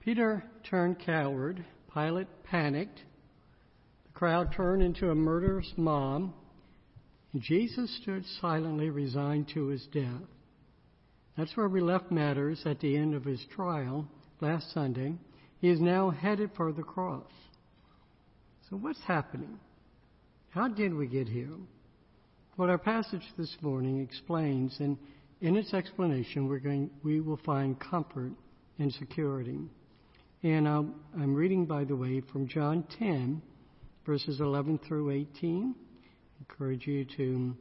Peter 0.00 0.42
turned 0.68 0.98
coward. 0.98 1.64
Pilate 1.92 2.28
panicked. 2.44 3.00
The 4.06 4.12
crowd 4.12 4.52
turned 4.54 4.82
into 4.82 5.10
a 5.10 5.14
murderous 5.14 5.72
mob. 5.76 6.32
And 7.32 7.42
Jesus 7.42 7.98
stood 8.02 8.24
silently 8.40 8.90
resigned 8.90 9.48
to 9.54 9.66
his 9.66 9.86
death. 9.92 10.22
That's 11.36 11.56
where 11.56 11.68
we 11.68 11.80
left 11.80 12.10
matters 12.10 12.62
at 12.64 12.80
the 12.80 12.96
end 12.96 13.14
of 13.14 13.24
his 13.24 13.44
trial 13.54 14.08
last 14.40 14.72
Sunday. 14.72 15.14
He 15.58 15.68
is 15.68 15.80
now 15.80 16.10
headed 16.10 16.50
for 16.56 16.72
the 16.72 16.82
cross. 16.82 17.30
So, 18.68 18.76
what's 18.76 19.02
happening? 19.06 19.58
How 20.50 20.68
did 20.68 20.94
we 20.94 21.06
get 21.06 21.28
here? 21.28 21.56
What 22.56 22.70
our 22.70 22.78
passage 22.78 23.22
this 23.38 23.56
morning 23.60 24.00
explains, 24.00 24.76
and 24.80 24.98
in 25.40 25.56
its 25.56 25.72
explanation, 25.72 26.48
we're 26.48 26.58
going, 26.58 26.90
we 27.02 27.20
will 27.20 27.40
find 27.44 27.78
comfort 27.78 28.32
and 28.78 28.92
security. 28.92 29.60
And 30.42 30.66
i 30.66 30.78
am 31.22 31.34
reading, 31.34 31.66
by 31.66 31.84
the 31.84 31.94
way, 31.94 32.22
from 32.32 32.48
John 32.48 32.82
10, 32.98 33.42
verses 34.06 34.40
11 34.40 34.80
through 34.88 35.10
18. 35.10 35.74
I 35.76 36.38
encourage 36.38 36.86
you 36.86 37.04
to 37.18 37.56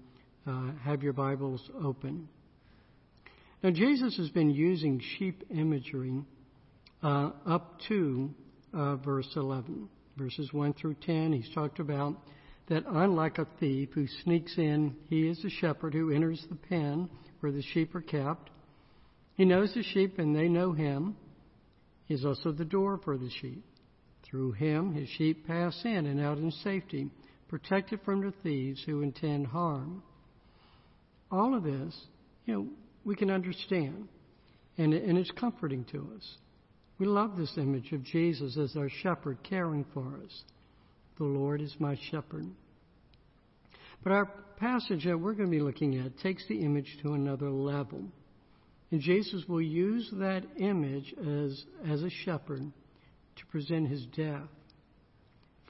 uh, 0.47 0.71
have 0.85 1.03
your 1.03 1.11
Bibles 1.11 1.61
open. 1.83 2.29
Now, 3.61 3.71
Jesus 3.71 4.15
has 4.15 4.29
been 4.29 4.49
using 4.49 5.01
sheep 5.17 5.43
imagery 5.49 6.23
uh, 7.03 7.31
up 7.45 7.81
to 7.89 8.29
uh, 8.73 8.95
verse 8.95 9.27
11. 9.35 9.89
Verses 10.15 10.53
1 10.53 10.73
through 10.75 10.95
10, 11.05 11.33
he's 11.33 11.53
talked 11.53 11.79
about 11.79 12.15
that 12.69 12.85
unlike 12.87 13.39
a 13.39 13.47
thief 13.59 13.89
who 13.93 14.07
sneaks 14.23 14.57
in, 14.57 14.95
he 15.09 15.27
is 15.27 15.43
a 15.43 15.49
shepherd 15.49 15.93
who 15.93 16.13
enters 16.13 16.45
the 16.49 16.55
pen 16.55 17.09
where 17.41 17.51
the 17.51 17.63
sheep 17.73 17.93
are 17.93 18.01
kept. 18.01 18.49
He 19.35 19.43
knows 19.43 19.73
the 19.73 19.83
sheep 19.83 20.17
and 20.17 20.33
they 20.33 20.47
know 20.47 20.71
him. 20.71 21.17
He 22.09 22.15
is 22.15 22.25
also 22.25 22.51
the 22.51 22.65
door 22.65 22.99
for 23.05 23.17
the 23.17 23.29
sheep. 23.29 23.63
Through 24.23 24.53
him, 24.53 24.93
his 24.93 25.07
sheep 25.09 25.45
pass 25.45 25.79
in 25.85 26.07
and 26.07 26.19
out 26.19 26.39
in 26.39 26.51
safety, 26.51 27.09
protected 27.47 28.01
from 28.03 28.21
the 28.21 28.33
thieves 28.43 28.83
who 28.83 29.03
intend 29.03 29.45
harm. 29.47 30.01
All 31.31 31.55
of 31.55 31.63
this, 31.63 31.95
you 32.45 32.53
know, 32.55 32.67
we 33.05 33.15
can 33.15 33.29
understand, 33.29 34.07
and, 34.77 34.93
and 34.93 35.19
it's 35.19 35.31
comforting 35.31 35.85
to 35.91 36.09
us. 36.17 36.37
We 36.97 37.05
love 37.05 37.37
this 37.37 37.53
image 37.57 37.91
of 37.91 38.03
Jesus 38.03 38.57
as 38.57 38.75
our 38.75 38.89
shepherd 38.89 39.37
caring 39.43 39.85
for 39.93 40.19
us. 40.25 40.43
The 41.19 41.25
Lord 41.25 41.61
is 41.61 41.75
my 41.77 41.95
shepherd. 42.09 42.47
But 44.03 44.13
our 44.13 44.25
passage 44.57 45.05
that 45.05 45.19
we're 45.19 45.33
going 45.33 45.49
to 45.49 45.55
be 45.55 45.61
looking 45.61 45.99
at 45.99 46.17
takes 46.17 46.43
the 46.47 46.61
image 46.61 46.97
to 47.03 47.13
another 47.13 47.51
level. 47.51 48.03
And 48.91 49.01
Jesus 49.01 49.43
will 49.47 49.61
use 49.61 50.09
that 50.13 50.43
image 50.57 51.13
as, 51.19 51.63
as 51.87 52.01
a 52.01 52.09
shepherd 52.09 52.71
to 53.35 53.45
present 53.47 53.87
his 53.87 54.05
death. 54.15 54.49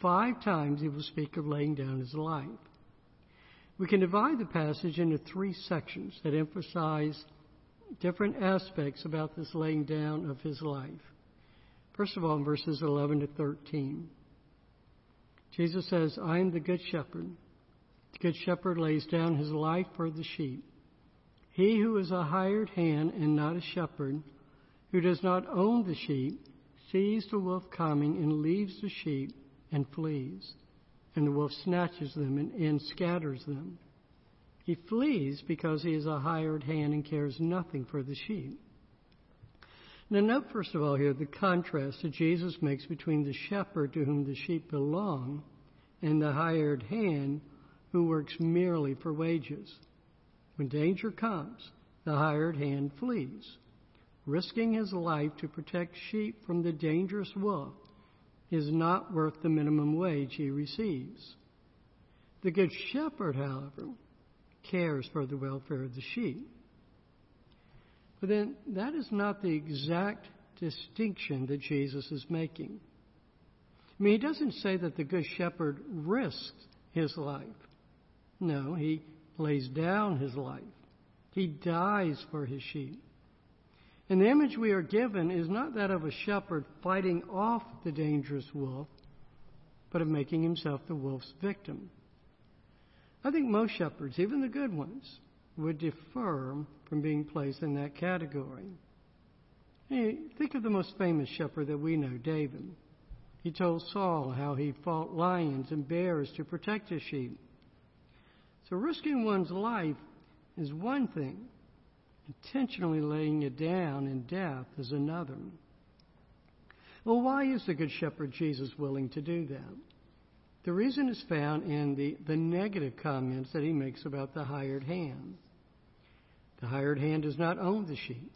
Five 0.01 0.41
times 0.43 0.79
he 0.79 0.87
will 0.87 1.03
speak 1.03 1.35
of 1.35 1.45
laying 1.45 1.75
down 1.75 1.99
his 1.99 2.13
life. 2.13 2.47
We 3.77 3.87
can 3.87 3.99
divide 3.99 4.39
the 4.39 4.45
passage 4.45 4.99
into 4.99 5.17
three 5.17 5.53
sections 5.67 6.17
that 6.23 6.33
emphasize 6.33 7.21
different 7.99 8.41
aspects 8.41 9.03
about 9.05 9.35
this 9.35 9.49
laying 9.53 9.85
down 9.85 10.29
of 10.29 10.39
his 10.41 10.61
life. 10.61 10.89
First 11.95 12.15
of 12.15 12.23
all, 12.23 12.37
in 12.37 12.45
verses 12.45 12.81
11 12.81 13.21
to 13.21 13.27
13, 13.27 14.09
Jesus 15.55 15.89
says, 15.89 16.17
I 16.21 16.39
am 16.39 16.51
the 16.51 16.59
good 16.59 16.79
shepherd. 16.91 17.29
The 18.13 18.19
good 18.19 18.35
shepherd 18.45 18.77
lays 18.77 19.05
down 19.07 19.37
his 19.37 19.49
life 19.49 19.87
for 19.97 20.09
the 20.09 20.23
sheep. 20.37 20.63
He 21.59 21.77
who 21.77 21.97
is 21.97 22.09
a 22.09 22.23
hired 22.23 22.69
hand 22.69 23.11
and 23.15 23.35
not 23.35 23.57
a 23.57 23.61
shepherd, 23.75 24.23
who 24.93 25.01
does 25.01 25.21
not 25.21 25.45
own 25.45 25.85
the 25.85 25.93
sheep, 25.93 26.39
sees 26.89 27.27
the 27.29 27.37
wolf 27.37 27.63
coming 27.69 28.15
and 28.15 28.41
leaves 28.41 28.79
the 28.79 28.87
sheep 28.87 29.35
and 29.69 29.85
flees. 29.93 30.53
And 31.17 31.27
the 31.27 31.33
wolf 31.33 31.51
snatches 31.65 32.13
them 32.13 32.37
and, 32.37 32.53
and 32.53 32.81
scatters 32.81 33.43
them. 33.45 33.77
He 34.63 34.75
flees 34.87 35.43
because 35.45 35.83
he 35.83 35.93
is 35.93 36.05
a 36.05 36.17
hired 36.17 36.63
hand 36.63 36.93
and 36.93 37.03
cares 37.03 37.35
nothing 37.41 37.83
for 37.91 38.03
the 38.03 38.15
sheep. 38.15 38.57
Now, 40.09 40.21
note 40.21 40.45
first 40.53 40.73
of 40.75 40.81
all 40.81 40.95
here 40.95 41.13
the 41.13 41.25
contrast 41.25 42.03
that 42.03 42.13
Jesus 42.13 42.55
makes 42.61 42.85
between 42.85 43.25
the 43.25 43.35
shepherd 43.49 43.91
to 43.95 44.05
whom 44.05 44.23
the 44.25 44.35
sheep 44.47 44.71
belong 44.71 45.43
and 46.01 46.21
the 46.21 46.31
hired 46.31 46.83
hand 46.83 47.41
who 47.91 48.05
works 48.05 48.33
merely 48.39 48.93
for 48.93 49.11
wages. 49.11 49.69
When 50.59 50.67
danger 50.67 51.09
comes, 51.09 51.71
the 52.03 52.13
hired 52.13 52.57
hand 52.57 52.91
flees, 52.99 53.49
risking 54.25 54.73
his 54.73 54.91
life 54.91 55.31
to 55.37 55.47
protect 55.47 55.95
sheep 56.11 56.45
from 56.45 56.63
the 56.63 56.73
dangerous 56.73 57.31
wolf 57.33 57.71
is 58.51 58.69
not 58.69 59.13
worth 59.13 59.41
the 59.41 59.47
minimum 59.47 59.95
wage 59.95 60.33
he 60.35 60.49
receives. 60.49 61.35
The 62.41 62.51
good 62.51 62.71
shepherd, 62.91 63.37
however, 63.37 63.87
cares 64.69 65.07
for 65.13 65.25
the 65.25 65.37
welfare 65.37 65.83
of 65.83 65.95
the 65.95 66.03
sheep. 66.13 66.45
But 68.19 68.27
then 68.27 68.55
that 68.67 68.95
is 68.95 69.07
not 69.11 69.41
the 69.41 69.55
exact 69.55 70.27
distinction 70.59 71.45
that 71.45 71.61
Jesus 71.61 72.05
is 72.11 72.25
making. 72.27 72.81
I 73.97 74.03
mean, 74.03 74.19
he 74.19 74.27
doesn't 74.27 74.55
say 74.55 74.75
that 74.75 74.97
the 74.97 75.05
good 75.05 75.25
shepherd 75.37 75.79
risks 75.89 76.51
his 76.91 77.15
life. 77.15 77.45
No, 78.41 78.73
he 78.73 79.01
lays 79.39 79.67
down 79.69 80.19
his 80.19 80.35
life. 80.35 80.61
He 81.31 81.47
dies 81.47 82.23
for 82.31 82.45
his 82.45 82.61
sheep. 82.61 83.01
And 84.09 84.19
the 84.19 84.29
image 84.29 84.57
we 84.57 84.71
are 84.71 84.81
given 84.81 85.31
is 85.31 85.47
not 85.47 85.75
that 85.75 85.91
of 85.91 86.03
a 86.03 86.11
shepherd 86.25 86.65
fighting 86.83 87.23
off 87.31 87.63
the 87.83 87.91
dangerous 87.91 88.45
wolf, 88.53 88.87
but 89.91 90.01
of 90.01 90.07
making 90.07 90.43
himself 90.43 90.81
the 90.87 90.95
wolf's 90.95 91.31
victim. 91.41 91.89
I 93.23 93.31
think 93.31 93.47
most 93.47 93.73
shepherds, 93.77 94.17
even 94.17 94.41
the 94.41 94.47
good 94.47 94.73
ones, 94.73 95.19
would 95.57 95.77
defer 95.77 96.55
from 96.89 97.01
being 97.01 97.25
placed 97.25 97.61
in 97.61 97.75
that 97.75 97.95
category. 97.95 98.71
Think 99.89 100.55
of 100.55 100.63
the 100.63 100.69
most 100.69 100.93
famous 100.97 101.29
shepherd 101.29 101.67
that 101.67 101.77
we 101.77 101.97
know, 101.97 102.17
David. 102.17 102.69
He 103.43 103.51
told 103.51 103.83
Saul 103.91 104.31
how 104.31 104.55
he 104.55 104.73
fought 104.83 105.13
lions 105.13 105.71
and 105.71 105.87
bears 105.87 106.31
to 106.37 106.43
protect 106.43 106.89
his 106.89 107.01
sheep. 107.03 107.39
So 108.69 108.75
risking 108.75 109.25
one's 109.25 109.49
life 109.49 109.95
is 110.57 110.71
one 110.71 111.07
thing. 111.07 111.47
Intentionally 112.27 113.01
laying 113.01 113.41
it 113.41 113.57
down 113.57 114.05
in 114.05 114.21
death 114.23 114.67
is 114.77 114.91
another. 114.91 115.37
Well, 117.03 117.21
why 117.21 117.45
is 117.45 117.65
the 117.65 117.73
Good 117.73 117.91
Shepherd 117.99 118.31
Jesus 118.31 118.69
willing 118.77 119.09
to 119.09 119.21
do 119.21 119.47
that? 119.47 119.75
The 120.65 120.73
reason 120.73 121.09
is 121.09 121.23
found 121.27 121.63
in 121.63 121.95
the, 121.95 122.17
the 122.27 122.35
negative 122.35 122.93
comments 123.01 123.49
that 123.53 123.63
he 123.63 123.71
makes 123.71 124.05
about 124.05 124.33
the 124.33 124.43
hired 124.43 124.83
hand. 124.83 125.35
The 126.61 126.67
hired 126.67 126.99
hand 126.99 127.23
does 127.23 127.37
not 127.37 127.57
own 127.57 127.87
the 127.87 127.95
sheep. 127.95 128.31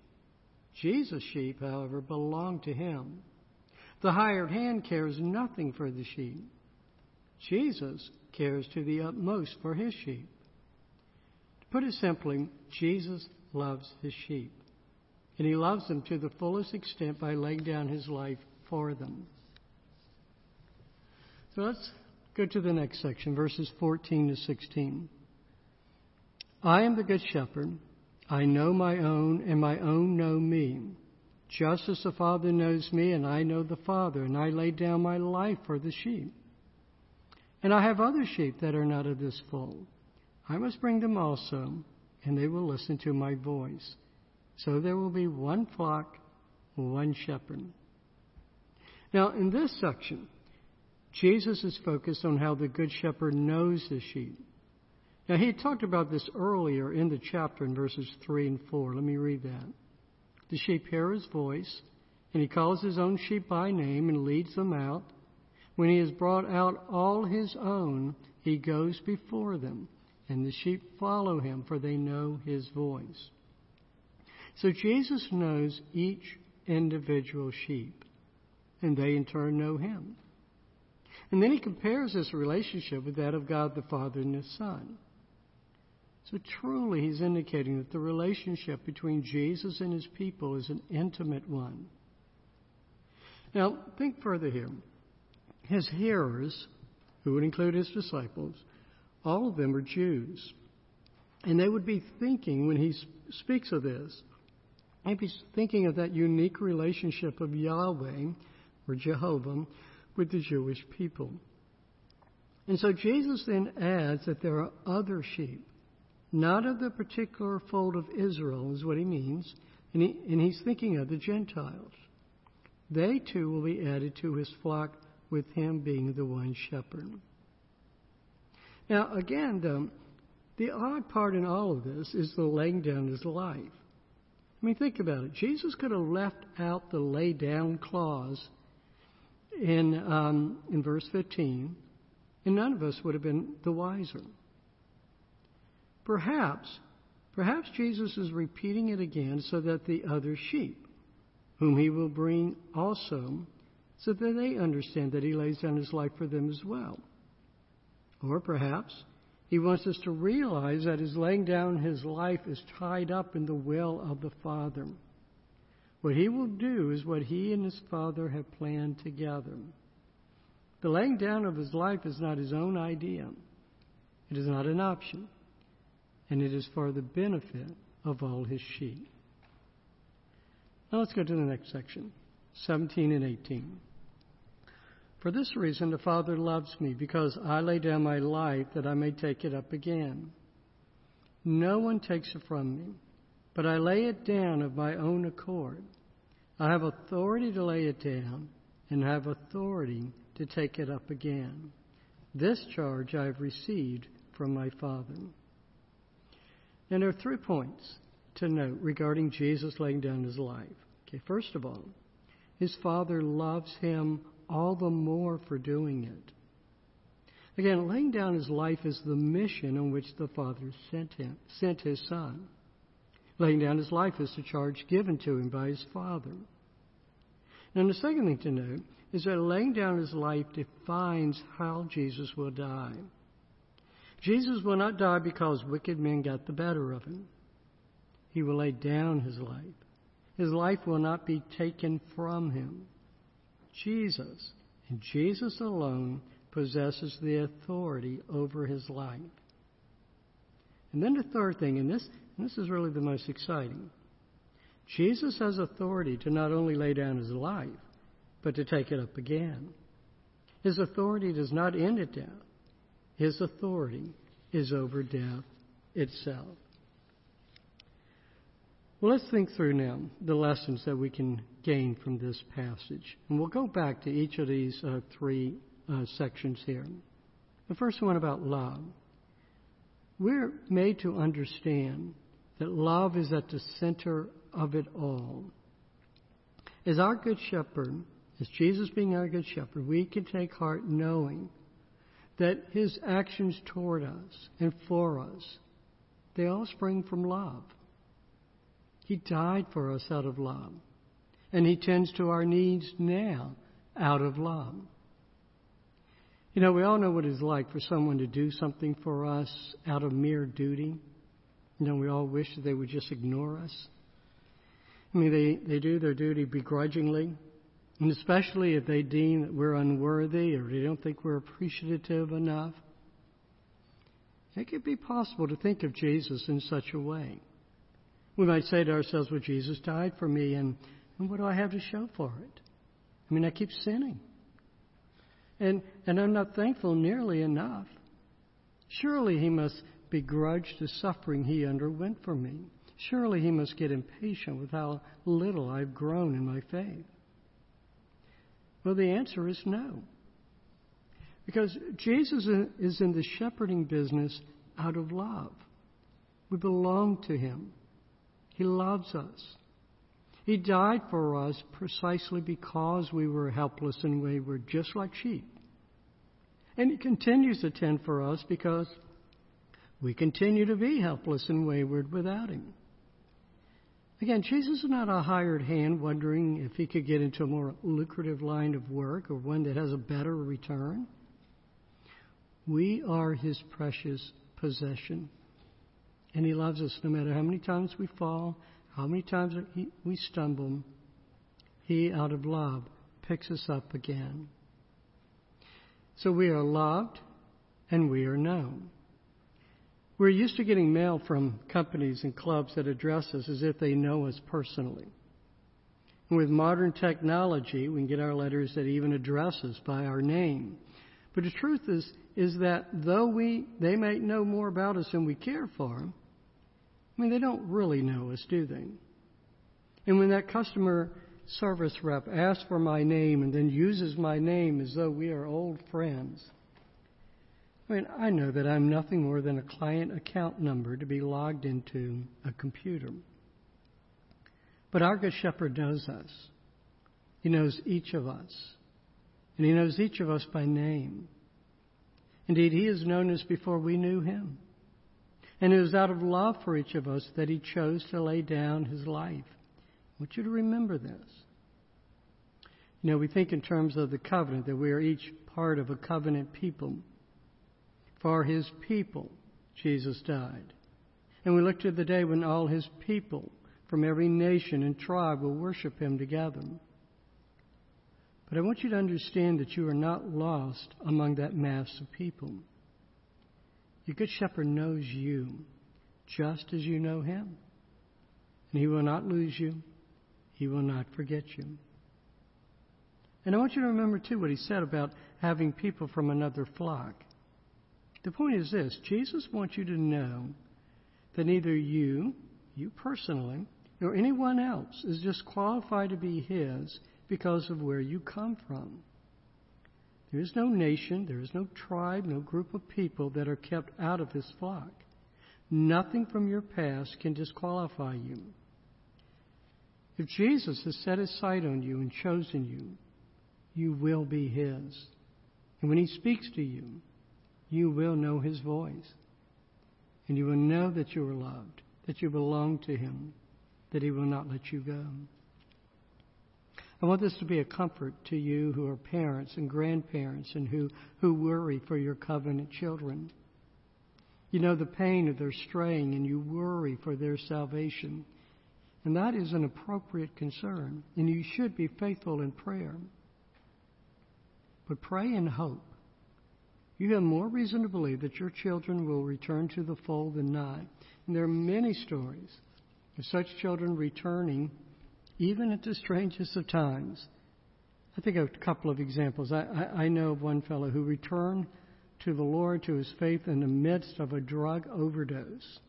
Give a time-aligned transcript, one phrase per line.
[0.81, 3.19] Jesus' sheep, however, belong to him.
[4.01, 6.43] The hired hand cares nothing for the sheep.
[7.49, 10.27] Jesus cares to the utmost for his sheep.
[11.61, 12.49] To put it simply,
[12.79, 14.51] Jesus loves his sheep.
[15.37, 18.37] And he loves them to the fullest extent by laying down his life
[18.69, 19.25] for them.
[21.55, 21.91] So let's
[22.35, 25.09] go to the next section, verses 14 to 16.
[26.63, 27.77] I am the good shepherd.
[28.29, 30.81] I know my own, and my own know me.
[31.49, 35.01] Just as the Father knows me, and I know the Father, and I lay down
[35.01, 36.33] my life for the sheep.
[37.63, 39.85] And I have other sheep that are not of this fold.
[40.49, 41.71] I must bring them also,
[42.25, 43.95] and they will listen to my voice.
[44.57, 46.17] So there will be one flock,
[46.75, 47.63] one shepherd.
[49.13, 50.27] Now, in this section,
[51.13, 54.37] Jesus is focused on how the Good Shepherd knows the sheep.
[55.29, 58.95] Now, he talked about this earlier in the chapter in verses 3 and 4.
[58.95, 59.67] Let me read that.
[60.49, 61.81] The sheep hear his voice,
[62.33, 65.03] and he calls his own sheep by name and leads them out.
[65.75, 69.87] When he has brought out all his own, he goes before them,
[70.29, 73.29] and the sheep follow him, for they know his voice.
[74.61, 76.37] So Jesus knows each
[76.67, 78.05] individual sheep.
[78.83, 80.15] and they in turn know him.
[81.31, 84.97] And then he compares this relationship with that of God the Father and his Son.
[86.29, 91.49] So truly, he's indicating that the relationship between Jesus and his people is an intimate
[91.49, 91.87] one.
[93.53, 94.69] Now, think further here.
[95.63, 96.67] His hearers,
[97.23, 98.55] who would include his disciples,
[99.25, 100.53] all of them are Jews.
[101.45, 102.93] And they would be thinking, when he
[103.29, 104.21] speaks of this,
[105.05, 108.31] they'd be thinking of that unique relationship of Yahweh,
[108.87, 109.65] or Jehovah,
[110.15, 111.31] with the Jewish people.
[112.67, 115.67] And so Jesus then adds that there are other sheep,
[116.31, 119.53] not of the particular fold of Israel, is what he means,
[119.93, 121.91] and, he, and he's thinking of the Gentiles.
[122.89, 124.93] They too will be added to his flock,
[125.33, 127.09] with him being the one shepherd.
[128.87, 129.89] Now, again, the,
[130.57, 133.57] the odd part in all of this is the laying down his life.
[133.57, 135.33] I mean, think about it.
[135.33, 138.47] Jesus could have left out the lay down clause
[139.59, 141.75] in, um, in verse 15,
[142.45, 144.21] and none of us would have been the wiser.
[146.05, 146.79] Perhaps,
[147.33, 150.87] perhaps Jesus is repeating it again so that the other sheep,
[151.57, 153.47] whom he will bring also,
[153.99, 156.99] so that they understand that he lays down his life for them as well.
[158.21, 158.93] Or perhaps
[159.49, 163.45] he wants us to realize that his laying down his life is tied up in
[163.45, 164.87] the will of the Father.
[166.01, 169.57] What he will do is what he and his Father have planned together.
[170.81, 173.29] The laying down of his life is not his own idea.
[174.29, 175.29] It is not an option.
[176.29, 177.69] And it is for the benefit
[178.03, 179.07] of all his sheep.
[180.91, 182.11] Now let's go to the next section
[182.65, 183.79] 17 and 18.
[185.21, 188.93] For this reason the Father loves me, because I lay down my life that I
[188.93, 190.31] may take it up again.
[191.45, 192.93] No one takes it from me
[193.53, 195.83] but I lay it down of my own accord.
[196.59, 198.49] I have authority to lay it down
[198.89, 201.71] and have authority to take it up again.
[202.33, 204.07] This charge I have received
[204.37, 205.13] from my Father.
[206.89, 207.95] And there are three points
[208.35, 210.67] to note regarding Jesus laying down his life.
[211.07, 211.85] Okay, first of all,
[212.59, 216.31] his Father loves him all the more for doing it.
[217.57, 221.81] Again, laying down his life is the mission on which the Father sent him, sent
[221.81, 222.47] his Son.
[223.37, 226.31] Laying down his life is the charge given to him by his Father.
[227.75, 232.31] Now, the second thing to note is that laying down his life defines how Jesus
[232.35, 232.93] will die.
[234.21, 237.27] Jesus will not die because wicked men got the better of him.
[238.31, 239.63] He will lay down his life.
[240.37, 242.87] His life will not be taken from him.
[243.83, 244.51] Jesus,
[244.89, 246.21] and Jesus alone,
[246.51, 249.19] possesses the authority over his life.
[250.91, 252.07] And then the third thing, and this
[252.37, 253.89] and this is really the most exciting.
[254.95, 257.69] Jesus has authority to not only lay down his life,
[258.43, 259.69] but to take it up again.
[260.63, 262.27] His authority does not end at death.
[263.17, 264.13] His authority
[264.51, 265.43] is over death
[265.95, 266.57] itself.
[269.03, 273.17] Well, let's think through now the lessons that we can gain from this passage.
[273.27, 275.57] And we'll go back to each of these uh, three
[275.91, 276.85] uh, sections here.
[277.67, 278.79] The first one about love.
[280.19, 282.13] We're made to understand
[282.59, 285.43] that love is at the center of it all.
[286.85, 288.01] As our good shepherd,
[288.39, 291.49] as Jesus being our good shepherd, we can take heart knowing
[292.39, 295.57] that his actions toward us and for us,
[296.37, 297.63] they all spring from love.
[299.05, 300.73] He died for us out of love.
[301.51, 303.55] And he tends to our needs now
[303.95, 304.75] out of love.
[306.53, 309.51] You know, we all know what it's like for someone to do something for us
[309.87, 310.95] out of mere duty.
[311.79, 313.87] You know, we all wish that they would just ignore us.
[315.13, 317.33] I mean, they, they do their duty begrudgingly,
[317.99, 322.73] and especially if they deem that we're unworthy or they don't think we're appreciative enough.
[324.55, 327.41] It could be possible to think of Jesus in such a way.
[328.35, 330.75] We might say to ourselves, well, Jesus died for me, and,
[331.19, 332.59] and what do I have to show for it?
[333.29, 334.19] I mean, I keep sinning.
[335.59, 337.87] And, and I'm not thankful nearly enough.
[339.01, 342.65] Surely he must begrudge the suffering he underwent for me.
[343.09, 347.05] Surely he must get impatient with how little I've grown in my faith.
[348.83, 350.03] Well, the answer is no.
[351.45, 352.47] Because Jesus
[352.79, 354.39] is in the shepherding business
[354.77, 355.53] out of love.
[356.49, 357.73] We belong to him.
[358.53, 359.55] He loves us.
[360.45, 365.45] He died for us precisely because we were helpless and wayward, just like sheep.
[366.77, 368.87] And He continues to tend for us because
[370.01, 372.73] we continue to be helpless and wayward without Him.
[374.23, 377.75] Again, Jesus is not a hired hand wondering if he could get into a more
[377.83, 381.07] lucrative line of work or one that has a better return.
[382.65, 385.27] We are his precious possession.
[386.35, 388.57] And he loves us no matter how many times we fall,
[388.95, 389.53] how many times
[390.03, 390.83] we stumble.
[391.83, 392.83] He, out of love,
[393.27, 394.47] picks us up again.
[396.17, 397.19] So we are loved
[397.91, 398.89] and we are known.
[400.17, 403.93] We're used to getting mail from companies and clubs that address us as if they
[403.93, 405.07] know us personally.
[406.29, 410.21] And with modern technology, we can get our letters that even address us by our
[410.21, 410.77] name.
[411.35, 415.25] But the truth is, is that though we, they may know more about us than
[415.25, 416.13] we care for
[417.23, 418.85] mean, they don't really know us, do they?
[420.05, 421.11] And when that customer
[421.47, 425.45] service rep asks for my name and then uses my name as though we are
[425.45, 426.43] old friends,
[427.89, 431.21] I mean, I know that I'm nothing more than a client account number to be
[431.21, 433.09] logged into a computer.
[434.91, 436.29] But our Good Shepherd knows us.
[437.41, 438.53] He knows each of us.
[439.57, 441.27] And He knows each of us by name.
[442.47, 444.57] Indeed, He has known us before we knew Him.
[445.63, 448.41] And it was out of love for each of us that He chose to lay
[448.41, 449.45] down His life.
[449.47, 451.29] I want you to remember this.
[453.01, 455.89] You know, we think in terms of the covenant, that we are each part of
[455.89, 456.97] a covenant people.
[458.21, 459.31] For his people,
[459.81, 460.73] Jesus died.
[461.45, 463.49] And we look to the day when all his people
[463.87, 466.63] from every nation and tribe will worship him together.
[468.49, 472.11] But I want you to understand that you are not lost among that mass of
[472.11, 472.53] people.
[474.05, 475.47] Your good shepherd knows you
[476.37, 477.57] just as you know him.
[478.71, 479.75] And he will not lose you.
[480.53, 481.65] He will not forget you.
[483.45, 486.67] And I want you to remember, too, what he said about having people from another
[486.77, 487.13] flock.
[488.23, 490.45] The point is this Jesus wants you to know
[491.35, 492.33] that neither you,
[492.75, 493.67] you personally,
[493.99, 499.03] nor anyone else is disqualified to be His because of where you come from.
[500.33, 503.91] There is no nation, there is no tribe, no group of people that are kept
[503.99, 504.91] out of His flock.
[505.69, 508.41] Nothing from your past can disqualify you.
[510.17, 512.97] If Jesus has set his sight on you and chosen you,
[513.73, 515.05] you will be his.
[515.81, 516.83] And when he speaks to you,
[517.69, 519.13] you will know his voice.
[520.27, 523.33] And you will know that you are loved, that you belong to him,
[523.91, 525.05] that he will not let you go.
[527.03, 530.65] I want this to be a comfort to you who are parents and grandparents and
[530.65, 533.29] who, who worry for your covenant children.
[534.51, 538.23] You know the pain of their straying and you worry for their salvation.
[539.03, 541.03] And that is an appropriate concern.
[541.17, 542.95] And you should be faithful in prayer.
[544.87, 545.83] But pray in hope
[546.99, 550.53] you have more reason to believe that your children will return to the fold than
[550.53, 550.79] not.
[551.27, 552.49] And there are many stories
[553.17, 554.71] of such children returning,
[555.43, 557.25] even at the strangest of times.
[558.17, 559.51] I think of a couple of examples.
[559.51, 561.67] I, I, I know of one fellow who returned
[562.25, 565.79] to the Lord, to his faith, in the midst of a drug overdose.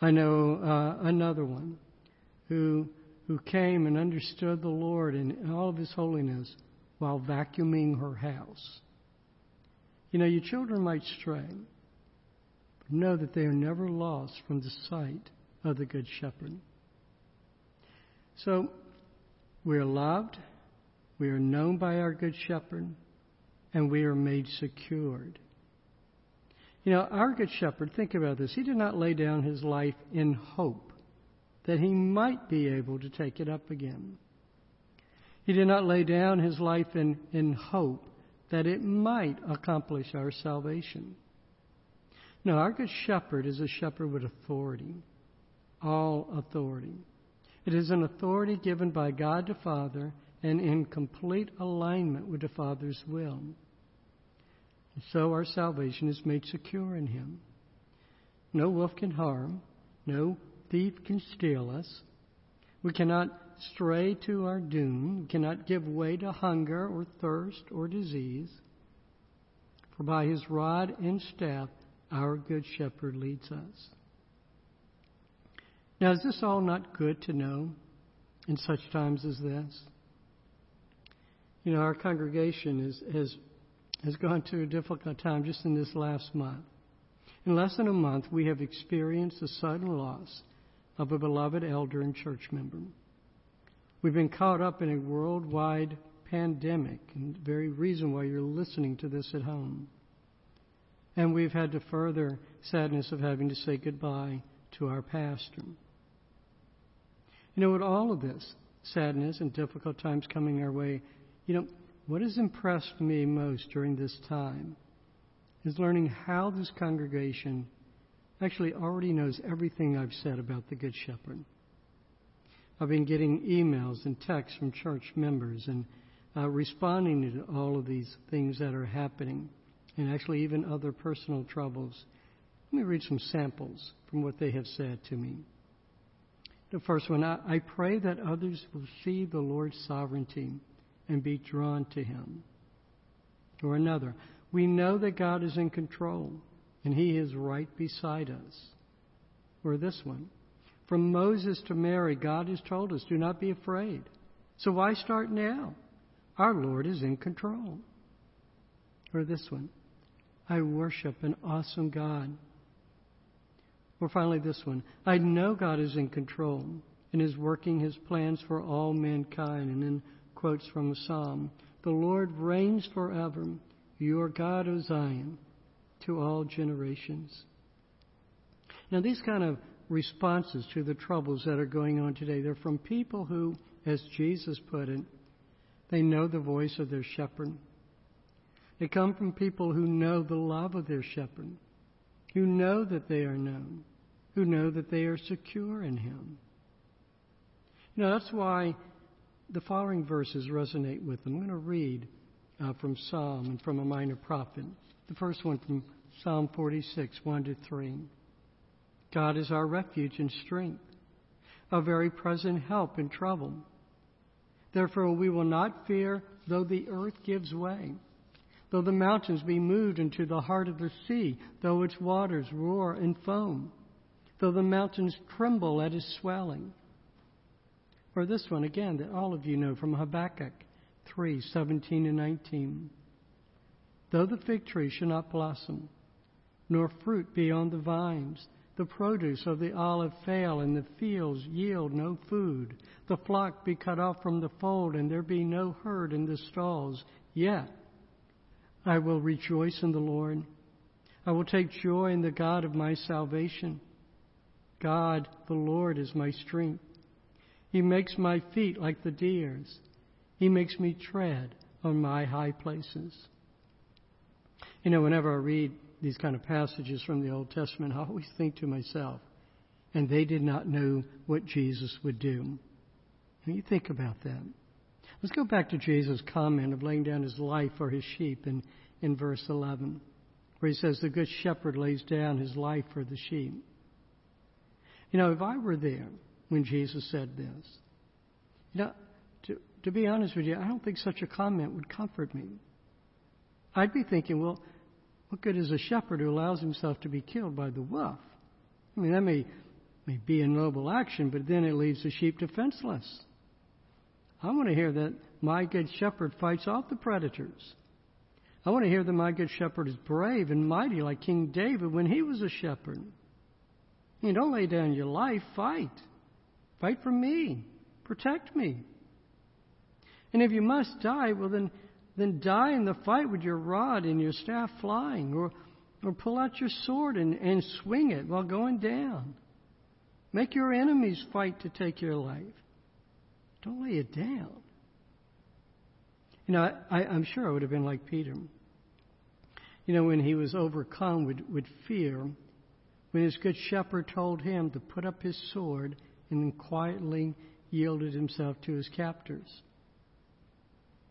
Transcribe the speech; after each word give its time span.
I 0.00 0.10
know 0.10 0.56
uh, 0.56 1.06
another 1.06 1.44
one 1.44 1.78
who 2.48 2.88
who 3.26 3.38
came 3.38 3.86
and 3.86 3.96
understood 3.96 4.60
the 4.60 4.68
Lord 4.68 5.14
in 5.14 5.50
all 5.50 5.70
of 5.70 5.76
His 5.76 5.90
holiness 5.92 6.54
while 6.98 7.18
vacuuming 7.18 7.98
her 7.98 8.14
house. 8.14 8.80
You 10.10 10.18
know, 10.18 10.26
your 10.26 10.42
children 10.42 10.82
might 10.82 11.02
stray, 11.20 11.48
but 12.78 12.92
know 12.92 13.16
that 13.16 13.32
they 13.34 13.42
are 13.42 13.52
never 13.52 13.88
lost 13.88 14.34
from 14.46 14.60
the 14.60 14.70
sight 14.88 15.30
of 15.64 15.78
the 15.78 15.86
Good 15.86 16.06
Shepherd. 16.20 16.52
So, 18.36 18.68
we 19.64 19.76
are 19.78 19.84
loved, 19.84 20.36
we 21.18 21.28
are 21.28 21.38
known 21.38 21.78
by 21.78 21.98
our 21.98 22.12
Good 22.12 22.34
Shepherd, 22.46 22.88
and 23.72 23.90
we 23.90 24.04
are 24.04 24.14
made 24.14 24.46
secured. 24.58 25.38
You 26.84 26.92
know, 26.92 27.02
our 27.10 27.32
Good 27.32 27.50
Shepherd, 27.58 27.92
think 27.94 28.14
about 28.14 28.38
this. 28.38 28.52
He 28.54 28.62
did 28.62 28.76
not 28.76 28.96
lay 28.96 29.14
down 29.14 29.42
his 29.42 29.62
life 29.62 29.94
in 30.12 30.34
hope 30.34 30.92
that 31.66 31.78
he 31.78 31.88
might 31.88 32.48
be 32.48 32.68
able 32.68 32.98
to 32.98 33.08
take 33.08 33.40
it 33.40 33.48
up 33.48 33.70
again. 33.70 34.18
He 35.46 35.52
did 35.52 35.66
not 35.66 35.84
lay 35.84 36.04
down 36.04 36.38
his 36.38 36.58
life 36.58 36.94
in, 36.94 37.18
in 37.32 37.52
hope 37.52 38.04
that 38.50 38.66
it 38.66 38.82
might 38.82 39.38
accomplish 39.48 40.14
our 40.14 40.30
salvation. 40.30 41.16
No, 42.44 42.56
our 42.56 42.72
good 42.72 42.90
shepherd 43.06 43.46
is 43.46 43.60
a 43.60 43.68
shepherd 43.68 44.12
with 44.12 44.24
authority, 44.24 44.94
all 45.82 46.28
authority. 46.36 46.98
It 47.66 47.74
is 47.74 47.90
an 47.90 48.02
authority 48.02 48.56
given 48.56 48.90
by 48.90 49.10
God 49.10 49.46
the 49.46 49.54
Father 49.54 50.12
and 50.42 50.60
in 50.60 50.84
complete 50.84 51.50
alignment 51.58 52.26
with 52.28 52.42
the 52.42 52.48
Father's 52.48 53.02
will. 53.06 53.40
So 55.12 55.32
our 55.32 55.44
salvation 55.44 56.08
is 56.08 56.20
made 56.24 56.44
secure 56.46 56.96
in 56.96 57.06
Him. 57.06 57.40
No 58.52 58.68
wolf 58.68 58.94
can 58.96 59.10
harm, 59.10 59.62
no 60.06 60.36
thief 60.70 60.92
can 61.04 61.20
steal 61.34 61.70
us. 61.70 62.02
We 62.82 62.92
cannot 62.92 63.30
stray 63.72 64.14
to 64.26 64.46
our 64.46 64.60
doom, 64.60 65.22
we 65.22 65.26
cannot 65.26 65.66
give 65.66 65.88
way 65.88 66.16
to 66.18 66.32
hunger 66.32 66.86
or 66.86 67.06
thirst 67.20 67.62
or 67.72 67.88
disease. 67.88 68.50
For 69.96 70.02
by 70.02 70.26
his 70.26 70.50
rod 70.50 70.96
and 71.00 71.22
staff, 71.22 71.68
our 72.10 72.36
good 72.36 72.64
shepherd 72.76 73.16
leads 73.16 73.50
us. 73.50 73.88
Now, 76.00 76.12
is 76.12 76.22
this 76.22 76.40
all 76.42 76.60
not 76.60 76.96
good 76.96 77.22
to 77.22 77.32
know 77.32 77.70
in 78.48 78.56
such 78.56 78.80
times 78.92 79.24
as 79.24 79.38
this? 79.38 79.80
You 81.62 81.72
know, 81.72 81.80
our 81.80 81.94
congregation 81.94 82.86
is, 82.86 83.02
has, 83.14 83.34
has 84.04 84.16
gone 84.16 84.42
through 84.42 84.64
a 84.64 84.66
difficult 84.66 85.18
time 85.18 85.44
just 85.44 85.64
in 85.64 85.74
this 85.74 85.94
last 85.94 86.34
month. 86.34 86.64
In 87.46 87.54
less 87.54 87.76
than 87.76 87.88
a 87.88 87.92
month, 87.92 88.26
we 88.30 88.46
have 88.46 88.60
experienced 88.60 89.40
the 89.40 89.48
sudden 89.48 89.86
loss 89.88 90.42
of 90.98 91.12
a 91.12 91.18
beloved 91.18 91.64
elder 91.64 92.00
and 92.00 92.14
church 92.14 92.48
member. 92.50 92.78
We've 94.02 94.14
been 94.14 94.28
caught 94.28 94.60
up 94.60 94.82
in 94.82 94.90
a 94.90 95.00
worldwide 95.00 95.96
pandemic, 96.30 97.00
and 97.14 97.34
the 97.34 97.40
very 97.40 97.68
reason 97.68 98.12
why 98.12 98.24
you're 98.24 98.42
listening 98.42 98.96
to 98.98 99.08
this 99.08 99.30
at 99.34 99.42
home. 99.42 99.88
And 101.16 101.32
we've 101.32 101.52
had 101.52 101.72
the 101.72 101.80
further 101.90 102.38
sadness 102.70 103.12
of 103.12 103.20
having 103.20 103.48
to 103.48 103.54
say 103.54 103.76
goodbye 103.76 104.42
to 104.78 104.88
our 104.88 105.02
pastor. 105.02 105.62
You 107.54 107.62
know, 107.62 107.72
with 107.72 107.82
all 107.82 108.12
of 108.12 108.20
this 108.20 108.54
sadness 108.82 109.40
and 109.40 109.52
difficult 109.52 109.98
times 109.98 110.26
coming 110.32 110.62
our 110.62 110.72
way, 110.72 111.00
you 111.46 111.54
know, 111.54 111.66
what 112.06 112.20
has 112.20 112.36
impressed 112.36 113.00
me 113.00 113.24
most 113.24 113.70
during 113.72 113.96
this 113.96 114.16
time 114.28 114.76
is 115.64 115.78
learning 115.78 116.06
how 116.08 116.50
this 116.50 116.70
congregation 116.78 117.66
actually 118.42 118.74
already 118.74 119.12
knows 119.12 119.40
everything 119.48 119.96
I've 119.96 120.12
said 120.22 120.38
about 120.38 120.68
the 120.68 120.74
Good 120.74 120.94
Shepherd. 121.06 121.44
I've 122.80 122.88
been 122.88 123.04
getting 123.04 123.40
emails 123.42 124.04
and 124.04 124.20
texts 124.20 124.58
from 124.58 124.72
church 124.72 125.04
members 125.14 125.64
and 125.68 125.84
uh, 126.36 126.48
responding 126.48 127.22
to 127.32 127.56
all 127.56 127.78
of 127.78 127.86
these 127.86 128.16
things 128.30 128.58
that 128.58 128.74
are 128.74 128.84
happening, 128.84 129.48
and 129.96 130.12
actually 130.12 130.42
even 130.42 130.64
other 130.64 130.90
personal 130.90 131.44
troubles. 131.44 132.04
Let 132.72 132.78
me 132.78 132.84
read 132.84 133.02
some 133.04 133.20
samples 133.20 133.92
from 134.10 134.22
what 134.22 134.38
they 134.38 134.50
have 134.50 134.66
said 134.66 134.98
to 135.08 135.14
me. 135.14 135.36
The 136.74 136.80
first 136.80 137.08
one 137.08 137.22
I, 137.22 137.38
I 137.46 137.58
pray 137.60 138.00
that 138.00 138.18
others 138.18 138.66
will 138.74 138.88
see 139.04 139.26
the 139.26 139.38
Lord's 139.38 139.78
sovereignty 139.86 140.54
and 141.08 141.22
be 141.22 141.38
drawn 141.38 141.84
to 141.94 142.02
Him. 142.02 142.42
Or 143.62 143.76
another, 143.76 144.12
we 144.50 144.66
know 144.66 144.98
that 144.98 145.16
God 145.16 145.44
is 145.44 145.56
in 145.56 145.70
control 145.70 146.32
and 146.84 146.92
He 146.92 147.16
is 147.16 147.32
right 147.32 147.68
beside 147.76 148.28
us. 148.28 148.60
Or 149.62 149.76
this 149.76 150.00
one, 150.02 150.28
from 150.88 151.12
Moses 151.12 151.62
to 151.68 151.74
Mary, 151.74 152.16
God 152.16 152.48
has 152.48 152.60
told 152.68 152.92
us, 152.92 153.04
do 153.08 153.18
not 153.18 153.38
be 153.38 153.52
afraid. 153.52 154.02
So 154.58 154.72
why 154.72 154.94
start 154.94 155.30
now? 155.30 155.76
Our 156.38 156.54
Lord 156.54 156.88
is 156.88 157.02
in 157.02 157.18
control. 157.18 157.78
Or 159.14 159.22
this 159.22 159.46
one, 159.48 159.68
I 160.48 160.60
worship 160.60 161.22
an 161.22 161.36
awesome 161.44 161.90
God. 161.90 162.36
Or 164.00 164.08
finally, 164.08 164.38
this 164.38 164.60
one, 164.64 164.82
I 165.06 165.18
know 165.18 165.54
God 165.54 165.80
is 165.80 165.96
in 165.96 166.08
control 166.08 166.66
and 167.12 167.22
is 167.22 167.36
working 167.36 167.78
his 167.78 167.96
plans 168.08 168.40
for 168.46 168.60
all 168.60 168.92
mankind. 168.92 169.70
And 169.70 169.82
then 169.82 170.02
quotes 170.34 170.66
from 170.68 170.92
a 170.92 170.96
psalm 171.06 171.50
The 171.84 171.90
Lord 171.90 172.32
reigns 172.32 172.88
forever, 172.92 173.44
your 173.98 174.28
God, 174.28 174.68
O 174.68 174.80
Zion, 174.80 175.38
to 176.06 176.20
all 176.20 176.44
generations. 176.44 177.44
Now, 178.90 179.00
these 179.00 179.22
kind 179.24 179.42
of 179.42 179.58
responses 179.88 180.66
to 180.74 180.82
the 180.82 180.94
troubles 180.94 181.42
that 181.44 181.58
are 181.58 181.66
going 181.66 182.00
on 182.00 182.14
today. 182.14 182.40
They're 182.40 182.54
from 182.56 182.78
people 182.78 183.24
who, 183.24 183.54
as 183.86 184.02
Jesus 184.16 184.58
put 184.70 184.88
it, 184.88 185.00
they 185.90 186.02
know 186.02 186.26
the 186.26 186.38
voice 186.38 186.78
of 186.78 186.90
their 186.90 187.02
shepherd. 187.02 187.52
They 188.78 188.88
come 188.88 189.14
from 189.14 189.32
people 189.32 189.72
who 189.72 189.86
know 189.86 190.22
the 190.22 190.34
love 190.34 190.74
of 190.74 190.86
their 190.86 191.02
shepherd, 191.02 191.50
who 192.34 192.46
know 192.46 192.84
that 192.84 193.08
they 193.08 193.22
are 193.22 193.36
known, 193.36 193.84
who 194.34 194.44
know 194.44 194.70
that 194.70 194.90
they 194.90 195.04
are 195.04 195.16
secure 195.16 195.82
in 195.82 195.96
him. 195.96 196.38
You 197.94 198.02
know, 198.02 198.18
that's 198.18 198.32
why 198.32 198.74
the 199.50 199.60
following 199.60 200.04
verses 200.04 200.48
resonate 200.48 201.04
with 201.04 201.22
them. 201.22 201.34
I'm 201.34 201.46
going 201.46 201.48
to 201.48 201.56
read 201.56 202.08
uh, 202.62 202.72
from 202.80 202.96
Psalm 202.96 203.46
and 203.46 203.62
from 203.62 203.78
a 203.78 203.84
minor 203.84 204.16
prophet. 204.16 204.64
The 205.08 205.14
first 205.14 205.44
one 205.44 205.58
from 205.58 205.84
Psalm 206.22 206.48
46, 206.54 207.20
1 207.22 207.44
to 207.44 207.56
3. 207.68 207.94
God 209.12 209.36
is 209.36 209.50
our 209.52 209.66
refuge 209.66 210.18
and 210.18 210.30
strength, 210.44 210.82
a 211.70 211.80
very 211.80 212.10
present 212.10 212.62
help 212.64 212.98
in 212.98 213.08
trouble. 213.08 213.52
Therefore, 214.72 215.12
we 215.12 215.30
will 215.30 215.44
not 215.44 215.86
fear 215.86 216.22
though 216.48 216.64
the 216.64 216.86
earth 216.90 217.14
gives 217.24 217.54
way, 217.54 217.92
though 218.74 218.82
the 218.82 218.90
mountains 218.90 219.40
be 219.40 219.60
moved 219.60 220.00
into 220.00 220.26
the 220.26 220.40
heart 220.40 220.66
of 220.66 220.78
the 220.78 220.90
sea, 221.06 221.38
though 221.62 221.84
its 221.84 222.00
waters 222.00 222.52
roar 222.52 222.94
and 222.94 223.16
foam, 223.24 223.70
though 224.40 224.50
the 224.50 224.64
mountains 224.64 225.16
tremble 225.36 225.80
at 225.80 225.94
its 225.94 226.18
swelling. 226.20 226.72
Or 228.16 228.26
this 228.26 228.44
one 228.48 228.64
again 228.64 228.96
that 228.96 229.12
all 229.12 229.32
of 229.32 229.46
you 229.46 229.56
know 229.56 229.76
from 229.76 229.94
Habakkuk 229.94 230.52
3 231.04 231.40
17 231.40 232.06
and 232.06 232.16
19. 232.16 232.90
Though 234.10 234.26
the 234.26 234.38
fig 234.38 234.66
tree 234.66 234.90
should 234.90 235.06
not 235.06 235.30
blossom, 235.30 235.88
nor 236.68 236.90
fruit 237.04 237.32
be 237.32 237.52
on 237.52 237.70
the 237.70 237.78
vines, 237.78 238.44
the 238.74 238.86
produce 238.86 239.46
of 239.46 239.60
the 239.60 239.72
olive 239.72 240.14
fail, 240.26 240.58
and 240.58 240.76
the 240.76 240.84
fields 240.98 241.46
yield 241.46 241.92
no 241.92 242.18
food. 242.28 242.74
The 243.06 243.18
flock 243.18 243.64
be 243.64 243.76
cut 243.76 244.00
off 244.00 244.20
from 244.20 244.40
the 244.40 244.50
fold, 244.60 244.96
and 244.96 245.08
there 245.08 245.22
be 245.22 245.44
no 245.44 245.76
herd 245.84 246.12
in 246.12 246.26
the 246.26 246.38
stalls. 246.50 247.04
Yet 247.34 247.68
I 248.86 248.98
will 248.98 249.20
rejoice 249.20 249.82
in 249.82 249.92
the 249.92 249.98
Lord. 249.98 250.42
I 251.26 251.32
will 251.32 251.44
take 251.44 251.70
joy 251.70 252.12
in 252.12 252.22
the 252.22 252.30
God 252.30 252.64
of 252.64 252.74
my 252.74 252.94
salvation. 252.94 253.80
God, 254.80 255.26
the 255.48 255.54
Lord, 255.54 255.96
is 255.96 256.14
my 256.14 256.30
strength. 256.30 256.84
He 257.70 257.80
makes 257.80 258.18
my 258.18 258.42
feet 258.54 258.78
like 258.78 259.02
the 259.02 259.10
deer's. 259.10 259.78
He 260.36 260.48
makes 260.48 260.78
me 260.78 260.94
tread 260.94 261.54
on 261.82 262.00
my 262.00 262.24
high 262.24 262.52
places. 262.52 263.14
You 264.82 264.90
know, 264.90 265.00
whenever 265.00 265.32
I 265.32 265.36
read 265.36 265.72
these 266.02 266.18
kind 266.18 266.34
of 266.34 266.42
passages 266.42 267.02
from 267.02 267.22
the 267.22 267.32
Old 267.32 267.50
Testament, 267.50 267.94
I 267.94 268.00
always 268.00 268.28
think 268.36 268.56
to 268.56 268.66
myself, 268.66 269.20
and 269.94 270.08
they 270.08 270.26
did 270.26 270.42
not 270.42 270.68
know 270.68 271.02
what 271.26 271.46
Jesus 271.46 271.98
would 272.02 272.18
do. 272.18 272.58
And 273.46 273.56
you 273.56 273.62
think 273.62 273.88
about 273.88 274.20
that. 274.24 274.42
Let's 275.24 275.34
go 275.34 275.44
back 275.44 275.70
to 275.70 275.78
Jesus' 275.78 276.20
comment 276.34 276.74
of 276.74 276.82
laying 276.82 277.02
down 277.02 277.22
his 277.22 277.38
life 277.38 277.70
for 277.78 277.88
his 277.88 278.04
sheep 278.18 278.46
in, 278.46 278.62
in 279.00 279.16
verse 279.16 279.42
11, 279.48 279.98
where 280.58 280.68
he 280.68 280.74
says, 280.74 281.00
The 281.00 281.08
good 281.08 281.28
shepherd 281.42 281.78
lays 281.78 282.02
down 282.02 282.36
his 282.36 282.54
life 282.56 282.84
for 282.92 283.04
the 283.04 283.16
sheep. 283.16 283.54
You 285.12 285.18
know, 285.18 285.32
if 285.32 285.40
I 285.40 285.56
were 285.56 285.78
there 285.78 286.08
when 286.50 286.62
Jesus 286.62 287.10
said 287.10 287.38
this, 287.38 287.66
you 288.74 288.82
know, 288.82 288.92
to, 289.44 289.58
to 289.84 289.90
be 289.90 290.06
honest 290.06 290.36
with 290.36 290.44
you, 290.44 290.56
I 290.56 290.68
don't 290.68 290.84
think 290.84 290.98
such 290.98 291.22
a 291.22 291.26
comment 291.26 291.72
would 291.72 291.88
comfort 291.88 292.34
me. 292.34 292.60
I'd 293.74 293.94
be 293.94 294.02
thinking, 294.02 294.42
well, 294.42 294.60
what 295.30 295.40
good 295.40 295.56
is 295.56 295.70
a 295.70 295.78
shepherd 295.78 296.20
who 296.20 296.28
allows 296.28 296.60
himself 296.60 297.00
to 297.00 297.08
be 297.08 297.22
killed 297.22 297.56
by 297.56 297.70
the 297.70 297.80
wolf? 297.80 298.18
I 298.94 299.00
mean, 299.00 299.12
that 299.12 299.22
may, 299.22 299.46
may 300.04 300.18
be 300.18 300.42
a 300.42 300.46
noble 300.46 300.90
action, 300.90 301.30
but 301.30 301.48
then 301.48 301.64
it 301.64 301.72
leaves 301.72 302.02
the 302.02 302.10
sheep 302.10 302.40
defenseless. 302.40 303.24
I 304.44 304.50
want 304.50 304.68
to 304.68 304.74
hear 304.74 304.92
that 304.92 305.14
my 305.40 305.64
good 305.64 305.88
shepherd 305.98 306.34
fights 306.38 306.68
off 306.68 306.90
the 306.90 306.96
predators. 306.96 307.74
I 308.66 308.70
want 308.70 308.84
to 308.84 308.90
hear 308.90 309.02
that 309.02 309.12
my 309.12 309.32
good 309.32 309.50
shepherd 309.58 309.88
is 309.88 309.96
brave 309.96 310.50
and 310.50 310.68
mighty 310.68 311.00
like 311.00 311.22
King 311.22 311.46
David 311.46 311.90
when 311.90 312.06
he 312.06 312.22
was 312.22 312.42
a 312.42 312.48
shepherd. 312.48 313.00
You 314.20 314.32
don't 314.32 314.52
lay 314.52 314.66
down 314.66 314.92
your 314.92 315.06
life, 315.06 315.42
fight. 315.56 315.90
Fight 316.80 316.98
for 317.02 317.10
me. 317.10 317.64
Protect 318.04 318.54
me. 318.54 318.82
And 320.32 320.42
if 320.42 320.50
you 320.50 320.62
must 320.62 321.00
die, 321.00 321.32
well, 321.32 321.48
then 321.48 321.70
then 322.16 322.40
die 322.40 322.72
in 322.72 322.84
the 322.84 322.94
fight 323.04 323.28
with 323.28 323.42
your 323.42 323.56
rod 323.56 324.04
and 324.04 324.20
your 324.20 324.32
staff 324.32 324.70
flying, 324.80 325.34
or, 325.34 325.50
or 326.04 326.12
pull 326.12 326.38
out 326.38 326.60
your 326.60 326.68
sword 326.82 327.16
and, 327.16 327.34
and 327.34 327.64
swing 327.82 328.12
it 328.12 328.26
while 328.26 328.44
going 328.44 328.78
down. 328.78 329.34
Make 330.32 330.54
your 330.54 330.72
enemies 330.72 331.24
fight 331.32 331.60
to 331.60 331.68
take 331.70 332.00
your 332.00 332.14
life. 332.14 332.42
Don't 333.64 333.82
lay 333.82 333.96
it 333.96 334.14
down. 334.14 334.50
You 336.46 336.52
know, 336.52 336.76
I, 336.90 337.04
I'm 337.04 337.24
sure 337.24 337.48
I 337.48 337.50
would 337.50 337.62
have 337.62 337.70
been 337.70 337.86
like 337.86 338.04
Peter. 338.04 338.34
You 339.86 339.94
know, 339.94 340.04
when 340.04 340.20
he 340.20 340.34
was 340.34 340.54
overcome 340.54 341.24
with, 341.24 341.40
with 341.50 341.64
fear, 341.88 342.28
when 343.12 343.22
his 343.22 343.36
good 343.38 343.56
shepherd 343.70 344.10
told 344.14 344.42
him 344.42 344.70
to 344.70 344.80
put 344.80 345.06
up 345.06 345.22
his 345.22 345.40
sword 345.52 345.96
and 346.30 346.42
then 346.42 346.52
quietly 346.52 347.34
yielded 347.70 348.12
himself 348.12 348.56
to 348.62 348.72
his 348.72 348.88
captors. 348.90 349.62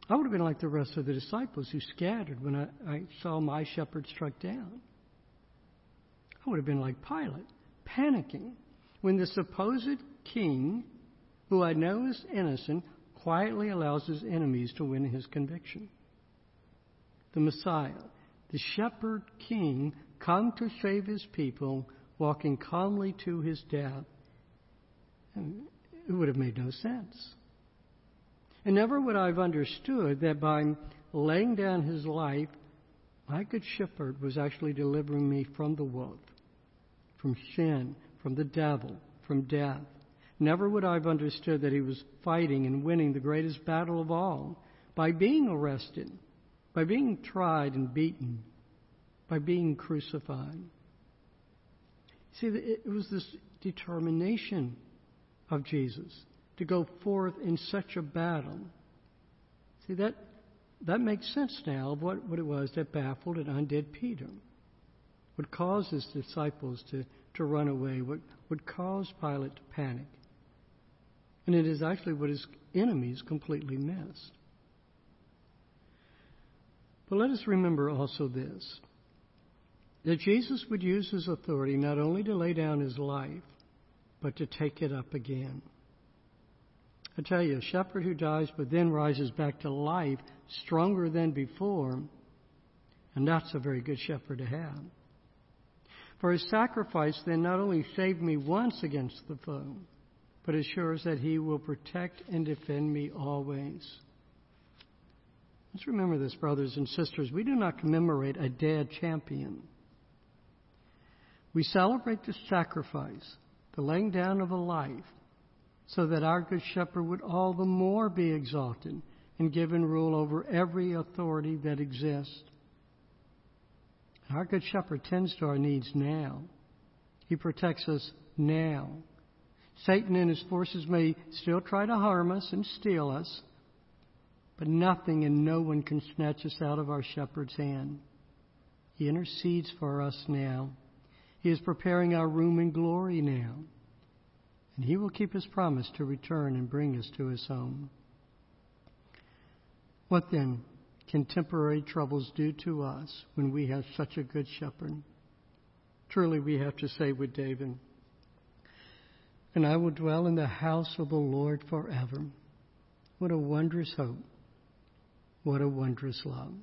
I 0.10 0.16
would 0.16 0.24
have 0.24 0.32
been 0.32 0.44
like 0.44 0.60
the 0.60 0.68
rest 0.68 0.98
of 0.98 1.06
the 1.06 1.14
disciples 1.14 1.70
who 1.72 1.80
scattered 1.80 2.44
when 2.44 2.56
I, 2.56 2.68
I 2.88 3.04
saw 3.22 3.40
my 3.40 3.66
shepherd 3.76 4.06
struck 4.08 4.38
down. 4.40 4.82
I 6.46 6.50
would 6.50 6.58
have 6.58 6.66
been 6.66 6.82
like 6.82 6.96
Pilate, 7.08 7.48
panicking 7.88 8.52
when 9.02 9.18
the 9.18 9.28
supposed 9.28 9.98
king, 10.34 10.84
who 11.54 11.62
I 11.62 11.74
know 11.74 12.08
is 12.08 12.20
innocent, 12.34 12.84
quietly 13.22 13.70
allows 13.70 14.08
his 14.08 14.24
enemies 14.24 14.74
to 14.78 14.84
win 14.84 15.08
his 15.08 15.28
conviction. 15.28 15.88
The 17.36 17.42
Messiah, 17.42 17.92
the 18.52 18.58
shepherd 18.76 19.22
king, 19.48 19.94
come 20.18 20.54
to 20.58 20.68
save 20.82 21.06
his 21.06 21.24
people, 21.32 21.88
walking 22.18 22.58
calmly 22.58 23.14
to 23.26 23.42
his 23.42 23.62
death. 23.70 24.04
It 25.36 26.12
would 26.12 26.28
have 26.28 26.38
made 26.38 26.58
no 26.58 26.72
sense. 26.72 27.36
And 28.66 28.74
never 28.74 29.00
would 29.00 29.16
I 29.16 29.28
have 29.28 29.38
understood 29.38 30.22
that 30.22 30.40
by 30.40 30.64
laying 31.12 31.54
down 31.54 31.84
his 31.84 32.04
life, 32.04 32.50
my 33.30 33.44
good 33.44 33.64
shepherd 33.78 34.20
was 34.24 34.40
actually 34.40 34.74
delivering 34.74 35.30
me 35.30 35.46
from 35.56 35.76
the 35.76 35.84
wolf, 35.84 36.18
from 37.22 37.38
sin, 37.56 37.96
from 38.24 38.34
the 38.34 38.44
devil, 38.44 38.98
from 39.28 39.44
death. 39.44 39.82
Never 40.44 40.68
would 40.68 40.84
I 40.84 40.96
have 40.96 41.08
understood 41.08 41.62
that 41.62 41.72
he 41.72 41.80
was 41.80 42.04
fighting 42.24 42.66
and 42.66 42.84
winning 42.84 43.14
the 43.14 43.20
greatest 43.20 43.64
battle 43.66 44.02
of 44.02 44.12
all 44.12 44.62
by 44.94 45.12
being 45.12 45.48
arrested, 45.48 46.12
by 46.74 46.84
being 46.84 47.22
tried 47.24 47.76
and 47.76 47.94
beaten, 47.94 48.44
by 49.30 49.40
being 49.40 49.78
crucified. 49.78 50.60
See, 52.40 52.48
it 52.48 52.86
was 52.86 53.08
this 53.10 53.26
determination 53.62 54.76
of 55.50 55.64
Jesus 55.64 56.14
to 56.58 56.66
go 56.66 56.88
forth 57.04 57.36
in 57.42 57.58
such 57.58 57.96
a 57.96 58.02
battle. 58.02 58.60
See, 59.88 59.94
that, 59.94 60.16
that 60.82 61.00
makes 61.00 61.34
sense 61.34 61.62
now 61.66 61.92
of 61.92 62.02
what, 62.02 62.22
what 62.28 62.40
it 62.40 62.46
was 62.46 62.70
that 62.76 62.92
baffled 62.92 63.38
and 63.38 63.48
undid 63.48 63.94
Peter. 63.94 64.28
What 65.36 65.52
caused 65.52 65.92
his 65.92 66.06
disciples 66.14 66.84
to, 66.92 67.06
to 67.36 67.46
run 67.46 67.70
away, 67.70 68.02
what 68.02 68.20
would 68.50 68.66
cause 68.66 69.12
Pilate 69.22 69.56
to 69.56 69.62
panic. 69.74 70.06
And 71.46 71.56
it 71.56 71.66
is 71.66 71.84
actually 71.84 72.14
what 72.14 72.30
his 72.30 72.46
enemies 72.74 73.22
completely 73.26 73.78
missed. 73.78 74.32
But 77.10 77.18
let 77.18 77.30
us 77.30 77.44
remember 77.46 77.90
also 77.90 78.28
this 78.28 78.80
that 80.06 80.20
Jesus 80.20 80.66
would 80.70 80.84
use 80.84 81.10
his 81.12 81.30
authority 81.30 81.78
not 81.78 81.98
only 81.98 82.24
to 82.24 82.36
lay 82.36 82.54
down 82.54 82.82
his 82.82 82.98
life, 82.98 83.44
but 84.22 84.36
to 84.36 84.46
take 84.46 84.82
it 84.82 84.92
up 84.92 85.14
again. 85.14 85.62
I 87.18 87.22
tell 87.22 87.42
you, 87.42 87.58
a 87.58 87.62
shepherd 87.62 88.04
who 88.04 88.14
dies 88.14 88.50
but 88.58 88.72
then 88.72 88.92
rises 88.92 89.32
back 89.32 89.62
to 89.62 89.70
life 89.70 90.20
stronger 90.64 91.10
than 91.10 91.32
before, 91.32 92.02
and 93.16 93.28
that's 93.28 93.54
a 93.54 93.60
very 93.60 93.82
good 93.82 94.00
shepherd 94.00 94.40
to 94.40 94.46
have. 94.46 94.80
For 96.20 96.32
his 96.32 96.50
sacrifice 96.50 97.22
then 97.26 97.44
not 97.44 97.60
only 97.60 97.86
saved 97.96 98.22
me 98.22 98.38
once 98.38 98.82
against 98.82 99.22
the 99.28 99.38
foe, 99.46 99.76
but 100.46 100.56
assures 100.56 101.04
that 101.04 101.20
he 101.20 101.40
will 101.40 101.60
protect 101.60 102.22
and 102.32 102.46
defend 102.46 102.92
me 102.92 103.12
always. 103.12 103.88
Let's 105.74 105.88
remember 105.88 106.20
this, 106.20 106.36
brothers 106.36 106.76
and 106.78 106.88
sisters. 106.90 107.32
We 107.32 107.44
do 107.44 107.56
not 107.56 107.80
commemorate 107.80 108.38
a 108.38 108.50
dead 108.50 108.90
champion. 109.02 109.64
We 111.54 111.64
celebrate 111.64 112.24
the 112.26 112.34
sacrifice, 112.50 113.36
the 113.76 113.82
laying 113.82 114.12
down 114.12 114.42
of 114.42 114.52
a 114.52 114.56
life, 114.56 115.06
so 115.88 116.08
that 116.08 116.24
our 116.24 116.42
Good 116.42 116.62
Shepherd 116.74 117.04
would 117.04 117.22
all 117.22 117.54
the 117.54 117.66
more 117.66 118.10
be 118.10 118.32
exalted 118.32 119.02
and 119.40 119.54
given 119.54 119.84
rule 119.86 120.16
over 120.16 120.46
every 120.48 120.94
authority 120.94 121.58
that 121.64 121.80
exists. 121.80 122.44
Our 124.34 124.46
Good 124.46 124.64
Shepherd 124.72 125.04
tends 125.04 125.36
to 125.38 125.46
our 125.46 125.58
needs 125.58 125.90
now. 125.94 126.42
He 127.28 127.36
protects 127.36 127.88
us 127.88 128.12
now. 128.38 128.90
Satan 129.86 130.16
and 130.16 130.30
his 130.30 130.44
forces 130.50 130.86
may 130.88 131.16
still 131.32 131.62
try 131.62 131.86
to 131.86 131.96
harm 131.96 132.32
us 132.32 132.48
and 132.52 132.66
steal 132.80 133.10
us, 133.10 133.42
but 134.58 134.68
nothing 134.68 135.26
and 135.26 135.44
no 135.44 135.62
one 135.62 135.82
can 135.82 136.02
snatch 136.16 136.46
us 136.46 136.56
out 136.62 136.80
of 136.80 136.90
our 136.90 137.04
shepherd's 137.04 137.56
hand. 137.56 138.00
He 138.96 139.10
intercedes 139.10 139.72
for 139.80 140.02
us 140.02 140.24
now. 140.28 140.70
He 141.42 141.50
is 141.50 141.60
preparing 141.60 142.14
our 142.14 142.28
room 142.28 142.60
in 142.60 142.72
glory 142.72 143.22
now. 143.22 143.56
And 144.78 144.86
he 144.86 144.98
will 144.98 145.10
keep 145.10 145.34
his 145.34 145.46
promise 145.48 145.90
to 145.98 146.06
return 146.06 146.56
and 146.56 146.70
bring 146.70 146.98
us 146.98 147.10
to 147.18 147.28
his 147.28 147.46
home. 147.48 147.90
What 150.08 150.32
then 150.32 150.64
can 151.10 151.26
temporary 151.26 151.82
troubles 151.82 152.32
do 152.36 152.54
to 152.64 152.84
us 152.84 153.26
when 153.36 153.52
we 153.52 153.68
have 153.68 153.84
such 153.98 154.18
a 154.18 154.24
good 154.24 154.48
shepherd? 154.60 155.02
Truly, 156.10 156.40
we 156.40 156.60
have 156.60 156.76
to 156.78 156.88
say 156.88 157.12
with 157.12 157.34
David, 157.34 157.78
and 159.56 159.66
I 159.66 159.78
will 159.78 159.92
dwell 159.92 160.28
in 160.28 160.36
the 160.36 160.48
house 160.48 160.96
of 160.98 161.10
the 161.10 161.16
Lord 161.16 161.64
forever. 161.70 162.26
What 163.20 163.32
a 163.32 163.38
wondrous 163.38 163.94
hope. 163.96 164.18
What 165.44 165.62
a 165.62 165.68
wondrous 165.68 166.22
love. 166.26 166.54